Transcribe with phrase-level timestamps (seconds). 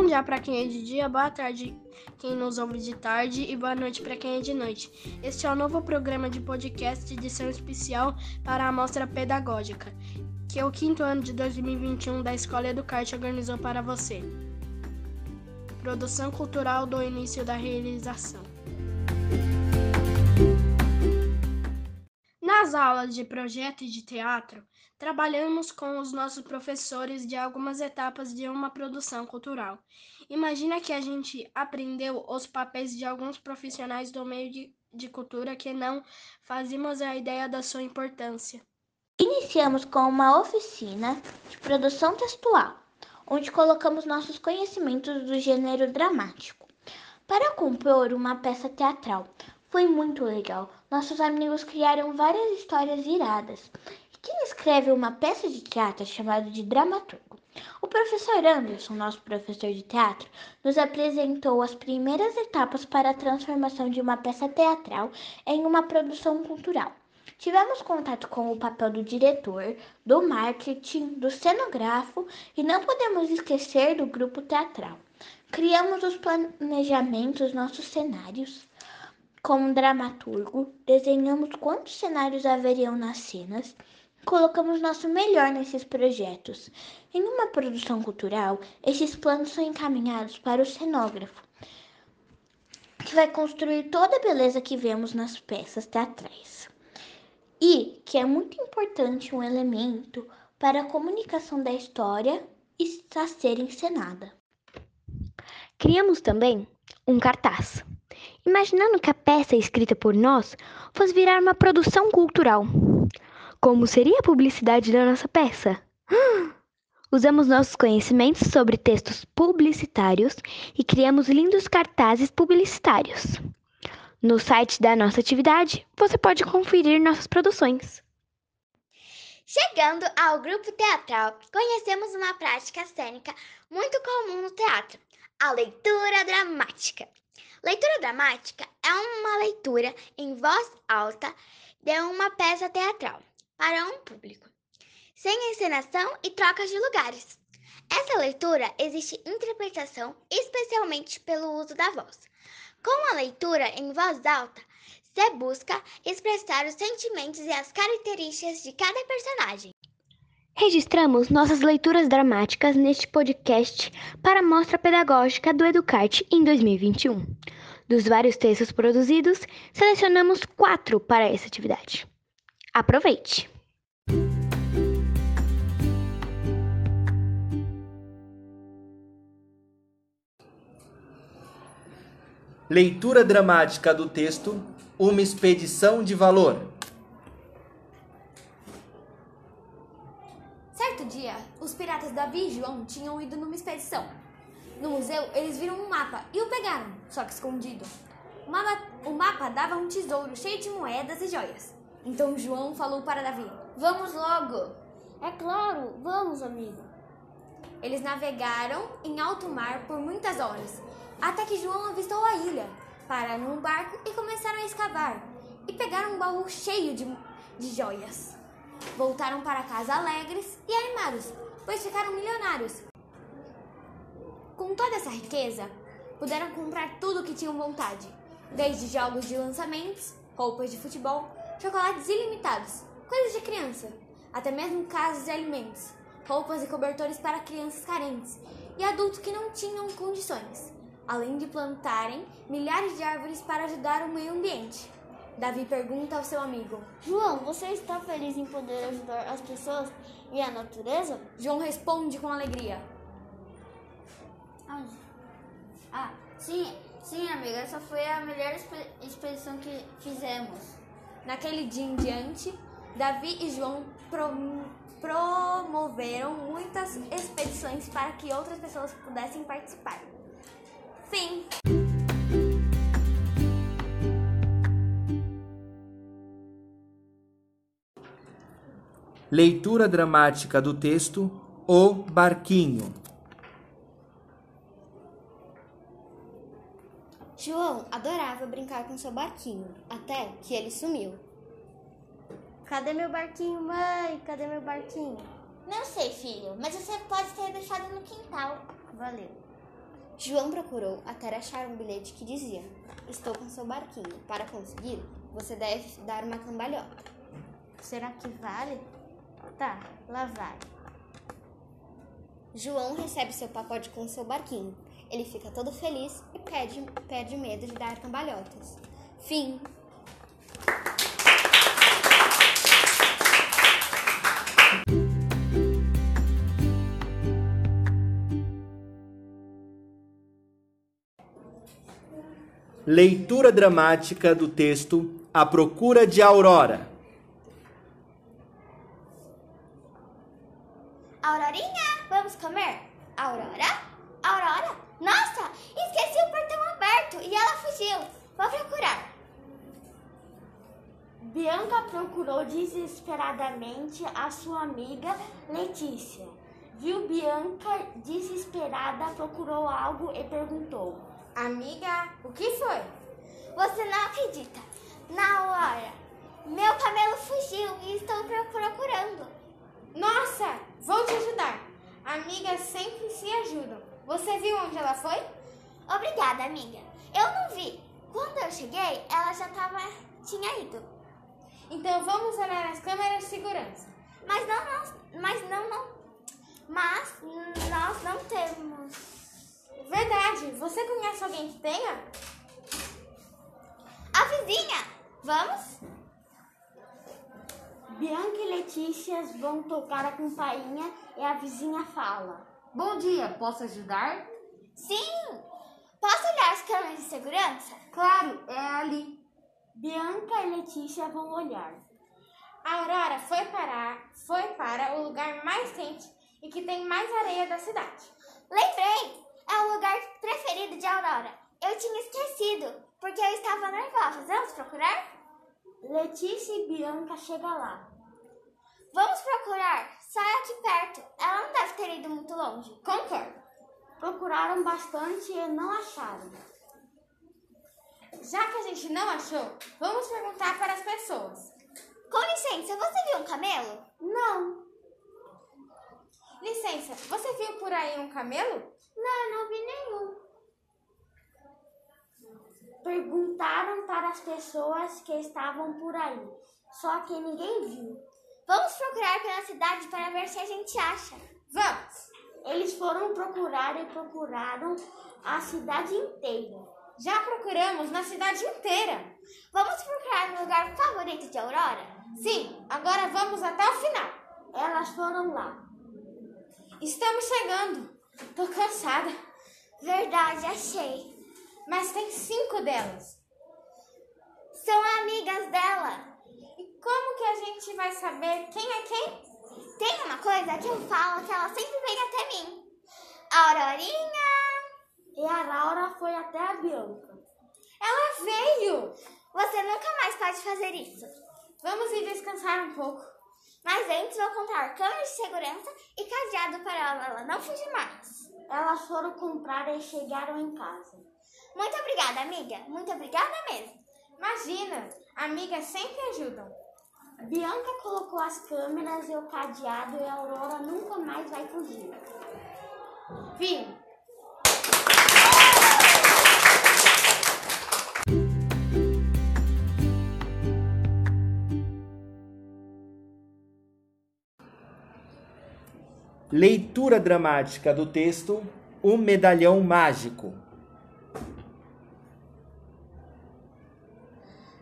[0.00, 1.76] Bom dia para quem é de dia, boa tarde
[2.16, 4.90] quem nos ouve de tarde e boa noite para quem é de noite.
[5.22, 9.92] Este é o novo programa de podcast de edição especial para a Amostra Pedagógica,
[10.48, 14.22] que o quinto ano de 2021 da Escola Educarte organizou para você.
[15.82, 18.39] Produção cultural do início da realização.
[22.70, 24.64] Nas aulas de projeto e de teatro,
[24.96, 29.76] trabalhamos com os nossos professores de algumas etapas de uma produção cultural.
[30.28, 35.56] Imagina que a gente aprendeu os papéis de alguns profissionais do meio de, de cultura
[35.56, 36.00] que não
[36.44, 38.62] fazíamos a ideia da sua importância.
[39.18, 42.78] Iniciamos com uma oficina de produção textual,
[43.26, 46.68] onde colocamos nossos conhecimentos do gênero dramático
[47.26, 49.26] para compor uma peça teatral.
[49.70, 50.70] Foi muito legal.
[50.90, 53.70] Nossos amigos criaram várias histórias iradas.
[54.12, 57.38] E quem escreve uma peça de teatro é chamado de dramaturgo.
[57.80, 60.28] O professor Anderson, nosso professor de teatro,
[60.64, 65.12] nos apresentou as primeiras etapas para a transformação de uma peça teatral
[65.46, 66.92] em uma produção cultural.
[67.38, 72.26] Tivemos contato com o papel do diretor, do marketing, do cenógrafo
[72.56, 74.98] e não podemos esquecer do grupo teatral.
[75.52, 78.68] Criamos os planejamentos, nossos cenários.
[79.42, 83.74] Como dramaturgo, desenhamos quantos cenários haveriam nas cenas,
[84.26, 86.68] colocamos nosso melhor nesses projetos.
[87.14, 91.42] Em uma produção cultural, esses planos são encaminhados para o cenógrafo,
[93.02, 96.68] que vai construir toda a beleza que vemos nas peças teatrais.
[97.58, 102.46] E que é muito importante um elemento para a comunicação da história
[102.78, 104.34] está ser encenada.
[105.78, 106.68] Criamos também
[107.06, 107.82] um cartaz
[108.44, 110.56] imaginando que a peça escrita por nós
[110.92, 112.66] fosse virar uma produção cultural.
[113.60, 115.80] Como seria a publicidade da nossa peça?
[117.12, 120.36] Usamos nossos conhecimentos sobre textos publicitários
[120.78, 123.40] e criamos lindos cartazes publicitários.
[124.22, 128.02] No site da nossa atividade, você pode conferir nossas produções.
[129.46, 133.34] Chegando ao grupo teatral, conhecemos uma prática cênica
[133.68, 135.00] muito comum no teatro,
[135.40, 137.08] a leitura dramática.
[137.62, 141.34] Leitura dramática é uma leitura em voz alta
[141.82, 143.22] de uma peça teatral
[143.54, 144.48] para um público,
[145.14, 147.38] sem encenação e trocas de lugares.
[147.90, 152.20] Essa leitura existe interpretação especialmente pelo uso da voz.
[152.82, 154.62] Com a leitura em voz alta,
[155.14, 159.74] se busca expressar os sentimentos e as características de cada personagem.
[160.60, 163.90] Registramos nossas leituras dramáticas neste podcast
[164.22, 167.24] para a Mostra Pedagógica do Educarte em 2021.
[167.88, 169.40] Dos vários textos produzidos,
[169.72, 172.06] selecionamos quatro para essa atividade.
[172.74, 173.48] Aproveite!
[182.68, 184.62] Leitura dramática do texto
[184.98, 186.70] Uma expedição de valor.
[191.00, 194.06] Certo dia, os piratas Davi João tinham ido numa expedição.
[194.80, 197.84] No museu, eles viram um mapa e o pegaram, só que escondido.
[198.46, 201.74] O mapa, o mapa dava um tesouro cheio de moedas e joias.
[202.04, 204.72] Então João falou para Davi: Vamos logo!
[205.22, 206.82] É claro, vamos, amigo.
[207.82, 210.80] Eles navegaram em alto mar por muitas horas,
[211.20, 212.66] até que João avistou a ilha.
[213.06, 215.22] Pararam um barco e começaram a escavar.
[215.68, 217.04] E pegaram um baú cheio de,
[217.58, 218.34] de joias.
[218.96, 221.32] Voltaram para casa alegres e animados,
[221.64, 222.82] pois ficaram milionários.
[224.56, 225.70] Com toda essa riqueza,
[226.18, 228.06] puderam comprar tudo o que tinham vontade,
[228.52, 231.28] desde jogos de lançamentos, roupas de futebol,
[231.60, 233.92] chocolates ilimitados, coisas de criança,
[234.32, 235.90] até mesmo casas de alimentos,
[236.26, 238.38] roupas e cobertores para crianças carentes
[238.78, 240.72] e adultos que não tinham condições,
[241.06, 244.90] além de plantarem milhares de árvores para ajudar o meio ambiente.
[245.40, 249.90] Davi pergunta ao seu amigo: João, você está feliz em poder ajudar as pessoas
[250.30, 251.18] e a natureza?
[251.38, 252.78] João responde com alegria:
[255.90, 256.70] Ah, sim,
[257.02, 258.54] sim, amiga, essa foi a melhor
[259.02, 260.60] expedição que fizemos.
[261.24, 262.54] Naquele dia em diante,
[262.94, 264.28] Davi e João pro
[265.00, 269.98] promoveram muitas expedições para que outras pessoas pudessem participar.
[271.10, 271.79] Fim.
[279.32, 281.30] Leitura dramática do texto
[281.64, 282.92] O Barquinho.
[287.36, 291.14] João adorava brincar com seu barquinho, até que ele sumiu.
[292.64, 294.20] Cadê meu barquinho, mãe?
[294.26, 295.16] Cadê meu barquinho?
[295.64, 298.58] Não sei, filho, mas você pode ter deixado no quintal.
[298.94, 299.30] Valeu.
[300.18, 302.64] João procurou até achar um bilhete que dizia:
[303.08, 304.18] Estou com seu barquinho.
[304.26, 305.00] Para conseguir,
[305.32, 307.04] você deve dar uma cambalhota.
[307.80, 308.78] Será que vale?
[309.58, 309.78] Tá,
[310.08, 310.56] lá vai.
[312.54, 314.74] João recebe seu pacote com seu barquinho.
[315.10, 318.78] Ele fica todo feliz e perde, perde medo de dar cambalhotas.
[319.18, 319.60] Fim.
[332.86, 336.88] Leitura dramática do texto A Procura de Aurora.
[341.22, 342.80] Aurorinha, vamos comer?
[343.16, 343.80] Aurora?
[344.22, 344.76] Aurora?
[345.00, 347.98] Nossa, esqueci o portão aberto e ela fugiu.
[348.36, 349.12] Vou procurar.
[351.50, 355.16] Bianca procurou desesperadamente a sua amiga
[355.48, 356.24] Letícia.
[356.74, 360.96] Viu Bianca desesperada, procurou algo e perguntou:
[361.34, 362.80] Amiga, o que foi?
[363.56, 364.60] Você não acredita.
[365.08, 365.92] Na hora,
[366.46, 369.26] meu camelo fugiu e estou pro- procurando.
[369.96, 371.58] Nossa, vou te ajudar.
[372.04, 373.82] Amigas sempre se ajudam.
[374.06, 375.20] Você viu onde ela foi?
[375.92, 376.78] Obrigada, amiga.
[377.12, 377.80] Eu não vi.
[378.12, 379.80] Quando eu cheguei, ela já tava,
[380.24, 380.99] tinha ido.
[381.70, 383.86] Então vamos olhar as câmeras de segurança.
[384.26, 385.88] Mas não, não, mas não, não.
[386.68, 387.14] Mas
[387.70, 388.92] nós não temos.
[389.88, 392.04] Verdade, você conhece alguém que tenha?
[394.12, 394.84] A vizinha!
[395.22, 395.78] Vamos?
[397.98, 404.26] Bianca e Letícia vão tocar a campainha e a vizinha fala: Bom dia, posso ajudar?
[404.74, 405.12] Sim!
[406.00, 407.76] Posso olhar as câmeras de segurança?
[407.92, 409.19] Claro, é ali.
[409.74, 411.72] Bianca e Letícia vão olhar.
[412.64, 416.10] A Aurora foi para, foi para o lugar mais quente
[416.42, 418.12] e que tem mais areia da cidade.
[418.50, 419.24] Lembrei!
[419.50, 421.38] É o lugar preferido de Aurora.
[421.62, 424.22] Eu tinha esquecido, porque eu estava nervosa.
[424.22, 425.12] Vamos procurar?
[425.82, 427.88] Letícia e Bianca chegam lá.
[428.92, 429.90] Vamos procurar.
[430.00, 431.02] Só é aqui perto.
[431.18, 432.70] Ela não deve ter ido muito longe.
[432.84, 433.40] Concordo.
[433.98, 436.49] Procuraram bastante e não acharam.
[438.22, 441.52] Já que a gente não achou, vamos perguntar para as pessoas.
[442.10, 443.86] Com licença, você viu um camelo?
[444.00, 444.70] Não,
[446.42, 448.72] Licença, você viu por aí um camelo?
[448.96, 450.20] não, não vi nenhum.
[452.82, 456.30] Perguntaram para as pessoas que estavam por aí,
[456.72, 458.02] só que ninguém viu.
[458.46, 461.14] Vamos procurar pela cidade para ver se a gente acha.
[461.52, 462.10] Vamos!
[462.46, 464.76] Eles foram procurar e procuraram
[465.22, 466.66] a cidade inteira.
[467.02, 469.02] Já procuramos na cidade inteira.
[469.52, 471.86] Vamos procurar no lugar favorito de Aurora?
[472.22, 474.10] Sim, agora vamos até o final.
[474.54, 475.64] Elas foram lá.
[476.82, 477.98] Estamos chegando.
[478.36, 479.10] Tô cansada,
[479.80, 481.16] Verdade, achei.
[481.66, 483.18] mas tem cinco delas.
[484.52, 486.18] São amigas dela.
[486.58, 489.30] E como que a gente vai saber quem é quem?
[489.78, 492.64] Tem uma coisa que eu falo que ela sempre vem até mim.
[493.32, 494.49] Aurorinha!
[495.20, 497.18] E a Laura foi até a Bianca.
[497.78, 498.94] Ela veio!
[499.34, 501.06] Você nunca mais pode fazer isso.
[501.62, 503.04] Vamos ir descansar um pouco.
[503.62, 508.30] Mas antes vou contar câmeras de segurança e cadeado para ela, ela não fugir mais.
[508.48, 510.96] Elas foram comprar e chegaram em casa.
[511.54, 512.56] Muito obrigada, amiga.
[512.60, 513.78] Muito obrigada mesmo.
[514.16, 516.50] Imagina, amigas sempre ajudam.
[517.24, 521.90] Bianca colocou as câmeras e o cadeado e a Aurora nunca mais vai fugir.
[523.36, 523.89] Fim.
[536.32, 538.40] Leitura dramática do texto
[538.80, 540.32] O Medalhão Mágico.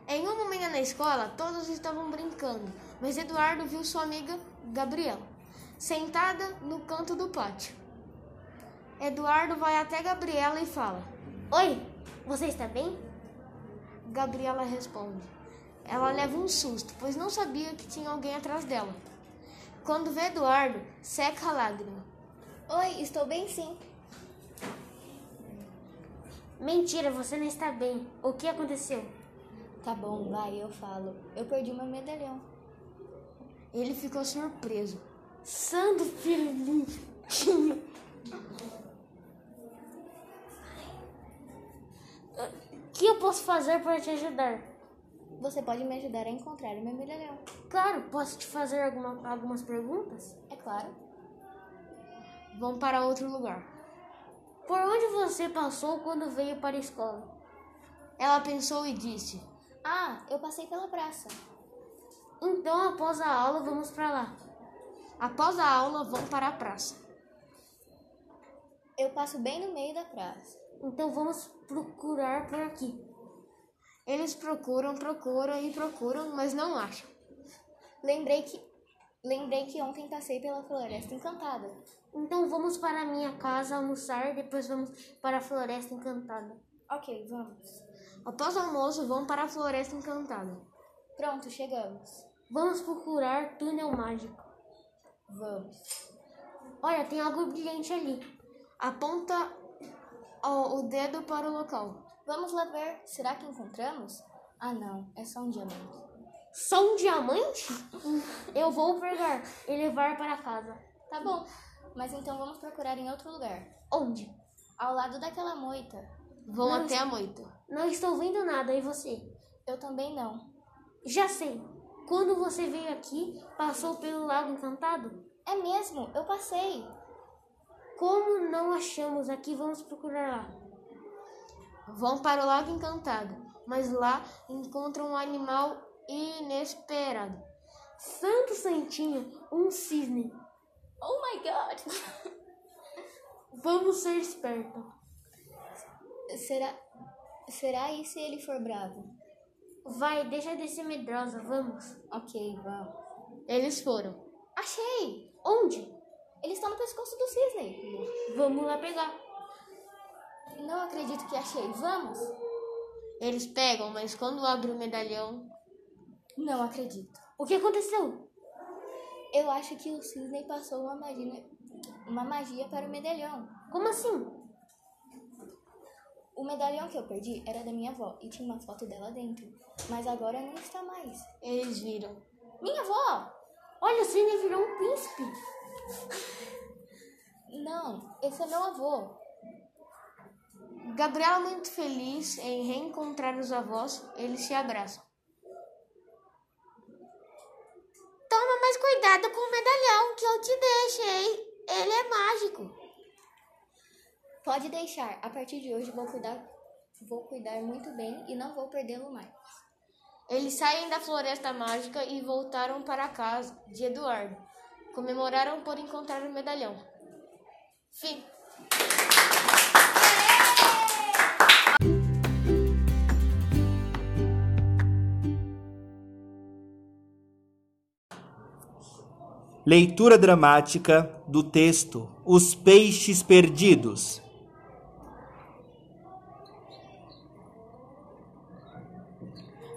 [0.08, 2.72] Em uma manhã na escola, todos estavam brincando,
[3.02, 4.38] mas Eduardo viu sua amiga
[4.72, 5.20] Gabriela
[5.76, 7.75] sentada no canto do pátio.
[8.98, 11.02] Eduardo vai até Gabriela e fala:
[11.52, 11.82] Oi,
[12.26, 12.98] você está bem?
[14.06, 15.20] Gabriela responde.
[15.84, 18.92] Ela leva um susto, pois não sabia que tinha alguém atrás dela.
[19.88, 22.04] Quando vê Eduardo, seca a lágrima.
[22.68, 23.75] Oi, estou bem sim.
[26.61, 28.07] Mentira, você não está bem.
[28.23, 29.02] O que aconteceu?
[29.83, 31.16] Tá bom, vai, eu falo.
[31.35, 32.38] Eu perdi meu medalhão.
[33.73, 35.00] Ele ficou surpreso.
[35.42, 36.87] Santo filho.
[42.37, 44.61] O que eu posso fazer para te ajudar?
[45.40, 47.38] Você pode me ajudar a encontrar o meu medalhão.
[47.71, 50.37] Claro, posso te fazer alguma, algumas perguntas?
[50.50, 50.95] É claro.
[52.59, 53.62] Vão para outro lugar.
[54.66, 57.23] Por onde você passou quando veio para a escola?
[58.18, 59.40] Ela pensou e disse:
[59.85, 61.28] Ah, eu passei pela praça.
[62.42, 64.37] Então, após a aula, vamos para lá.
[65.18, 66.97] Após a aula, vão para a praça.
[68.97, 70.59] Eu passo bem no meio da praça.
[70.83, 73.07] Então, vamos procurar por aqui.
[74.08, 77.06] Eles procuram, procuram e procuram, mas não acham.
[78.02, 78.58] Lembrei que
[79.22, 81.70] lembrei que ontem passei pela floresta encantada.
[82.14, 86.56] Então vamos para a minha casa almoçar, depois vamos para a floresta encantada.
[86.90, 87.84] Ok, vamos.
[88.24, 90.58] Após o almoço, vão para a floresta encantada.
[91.18, 92.24] Pronto, chegamos.
[92.50, 94.42] Vamos procurar túnel mágico.
[95.28, 95.76] Vamos.
[96.82, 98.20] Olha, tem algo brilhante ali.
[98.78, 99.52] Aponta
[100.42, 102.07] o dedo para o local.
[102.28, 103.00] Vamos lá ver.
[103.06, 104.23] Será que encontramos?
[104.61, 105.11] Ah, não.
[105.16, 106.04] É só um diamante.
[106.52, 107.73] Só um diamante?
[108.54, 110.76] Eu vou pegar e levar para casa.
[111.08, 111.47] Tá bom.
[111.97, 113.66] Mas então vamos procurar em outro lugar.
[113.90, 114.30] Onde?
[114.76, 116.06] Ao lado daquela moita.
[116.47, 117.42] Vão não até a moita.
[117.66, 118.75] Não estou vendo nada.
[118.75, 119.23] E você?
[119.66, 120.52] Eu também não.
[121.06, 121.58] Já sei.
[122.06, 125.25] Quando você veio aqui, passou pelo Lago Encantado?
[125.47, 126.87] É mesmo, eu passei.
[127.99, 130.57] Como não achamos aqui, vamos procurar lá.
[131.95, 133.35] Vão para o Lago Encantado,
[133.66, 135.76] mas lá encontram um animal
[136.09, 137.42] inesperado.
[137.99, 140.33] Santo Santinho, um cisne.
[141.00, 142.33] Oh my god!
[143.62, 144.85] Vamos ser espertos.
[146.37, 146.78] Será,
[147.49, 149.16] será e se ele for bravo?
[149.85, 151.97] Vai, deixa de ser medrosa, vamos.
[152.12, 152.95] Ok, vamos.
[153.49, 154.14] Eles foram.
[154.54, 155.33] Achei!
[155.45, 155.80] Onde?
[156.42, 158.37] Ele está no pescoço do cisne.
[158.37, 159.12] Vamos lá pegar.
[160.58, 161.66] Não acredito que achei.
[161.72, 162.18] Vamos!
[163.20, 165.48] Eles pegam, mas quando abre o medalhão.
[166.36, 167.20] Não acredito.
[167.36, 168.28] O que aconteceu?
[169.32, 171.44] Eu acho que o cisne passou uma magia,
[172.06, 173.48] uma magia para o medalhão.
[173.70, 174.26] Como assim?
[176.34, 179.52] O medalhão que eu perdi era da minha avó e tinha uma foto dela dentro.
[179.88, 181.20] Mas agora não está mais.
[181.42, 182.22] Eles viram.
[182.62, 183.34] Minha avó!
[183.80, 185.22] Olha, o cisne virou um príncipe.
[187.64, 189.17] Não, esse é meu avô.
[190.95, 195.02] Gabriela, muito feliz em reencontrar os avós, eles se abraçam.
[198.28, 201.49] Toma mais cuidado com o medalhão que eu te deixei.
[201.68, 202.71] Ele é mágico.
[204.45, 205.18] Pode deixar.
[205.23, 206.42] A partir de hoje vou cuidar,
[207.02, 209.28] vou cuidar muito bem e não vou perdê-lo mais.
[210.30, 214.37] Eles saem da floresta mágica e voltaram para casa de Eduardo.
[214.95, 216.76] Comemoraram por encontrar o medalhão.
[217.92, 218.25] Fim.
[229.70, 234.22] Leitura dramática do texto Os Peixes Perdidos.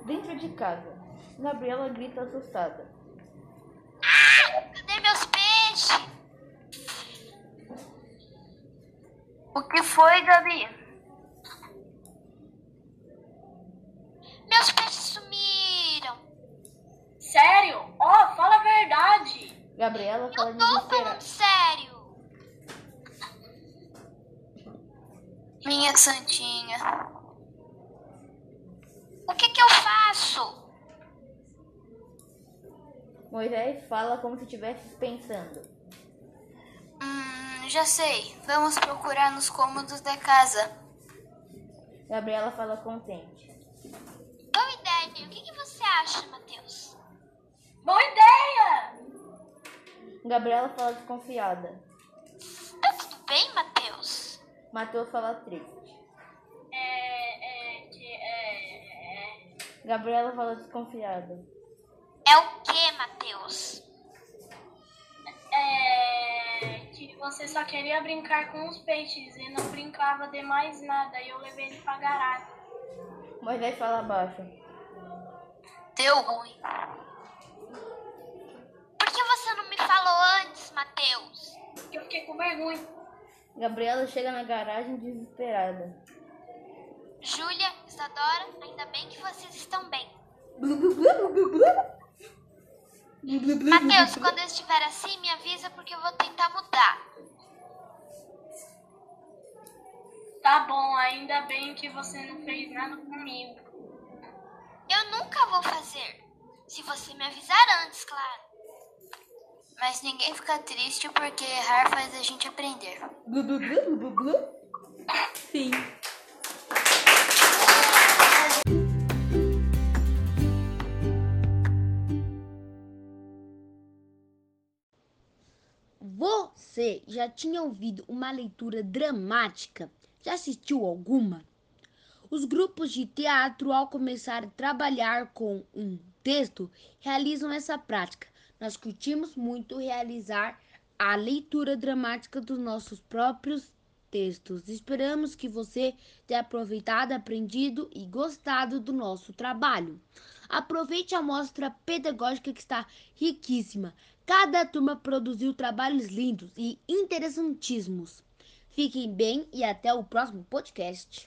[0.06, 0.96] Dentro de casa,
[1.38, 2.90] Gabriela grita assustada.
[4.02, 6.08] Ah, cadê meus peixes?
[9.54, 10.70] O que foi, Gabi?
[14.48, 16.18] Meus peixes sumiram.
[17.20, 17.94] Sério?
[18.00, 19.52] Ó, oh, fala a verdade.
[19.82, 21.92] Gabriela fala Eu tô falando sério.
[25.66, 26.78] Minha santinha.
[29.28, 30.72] O que que eu faço?
[33.32, 35.62] Moisés fala como se estivesse pensando.
[37.02, 38.40] Hum, já sei.
[38.46, 40.78] Vamos procurar nos cômodos da casa.
[42.08, 43.48] Gabriela fala contente.
[44.54, 45.26] Boa ideia.
[45.26, 46.96] O que, que você acha, Matheus?
[47.84, 48.61] Boa ideia!
[50.26, 51.82] Gabriela fala desconfiada.
[52.82, 54.42] Tá tudo bem, Matheus?
[54.72, 55.96] Matheus fala triste.
[56.72, 58.24] É, é, é,
[59.24, 59.58] é...
[59.86, 61.44] Gabriela fala desconfiada.
[62.28, 63.84] É o que, Matheus?
[65.54, 65.92] É
[67.08, 71.20] que você só queria brincar com os peixes e não brincava de mais nada.
[71.20, 72.48] E eu levei ele pra garagem.
[73.42, 74.42] Moisés fala baixo.
[75.96, 76.56] Deu ruim.
[79.00, 81.58] Por que você não me falou antes, Matheus?
[81.92, 82.86] Eu fiquei com vergonha.
[83.56, 85.96] Gabriela chega na garagem desesperada.
[87.22, 90.10] Júlia, Isadora, ainda bem que vocês estão bem.
[93.24, 97.02] Matheus, quando eu estiver assim, me avisa porque eu vou tentar mudar.
[100.42, 103.60] Tá bom, ainda bem que você não fez nada comigo.
[104.90, 106.24] Eu nunca vou fazer.
[106.68, 108.51] Se você me avisar antes, claro.
[109.82, 113.02] Mas ninguém fica triste porque errar faz a gente aprender.
[115.34, 115.72] Fim.
[126.00, 129.92] Você já tinha ouvido uma leitura dramática?
[130.22, 131.44] Já assistiu alguma?
[132.30, 136.70] Os grupos de teatro, ao começar a trabalhar com um texto,
[137.00, 138.31] realizam essa prática.
[138.62, 140.62] Nós curtimos muito realizar
[141.00, 143.72] a leitura dramática dos nossos próprios
[144.12, 144.70] textos.
[144.70, 145.96] Esperamos que você
[146.28, 150.00] tenha aproveitado, aprendido e gostado do nosso trabalho.
[150.48, 153.96] Aproveite a mostra pedagógica que está riquíssima.
[154.28, 158.24] Cada turma produziu trabalhos lindos e interessantíssimos.
[158.70, 161.20] Fiquem bem e até o próximo podcast.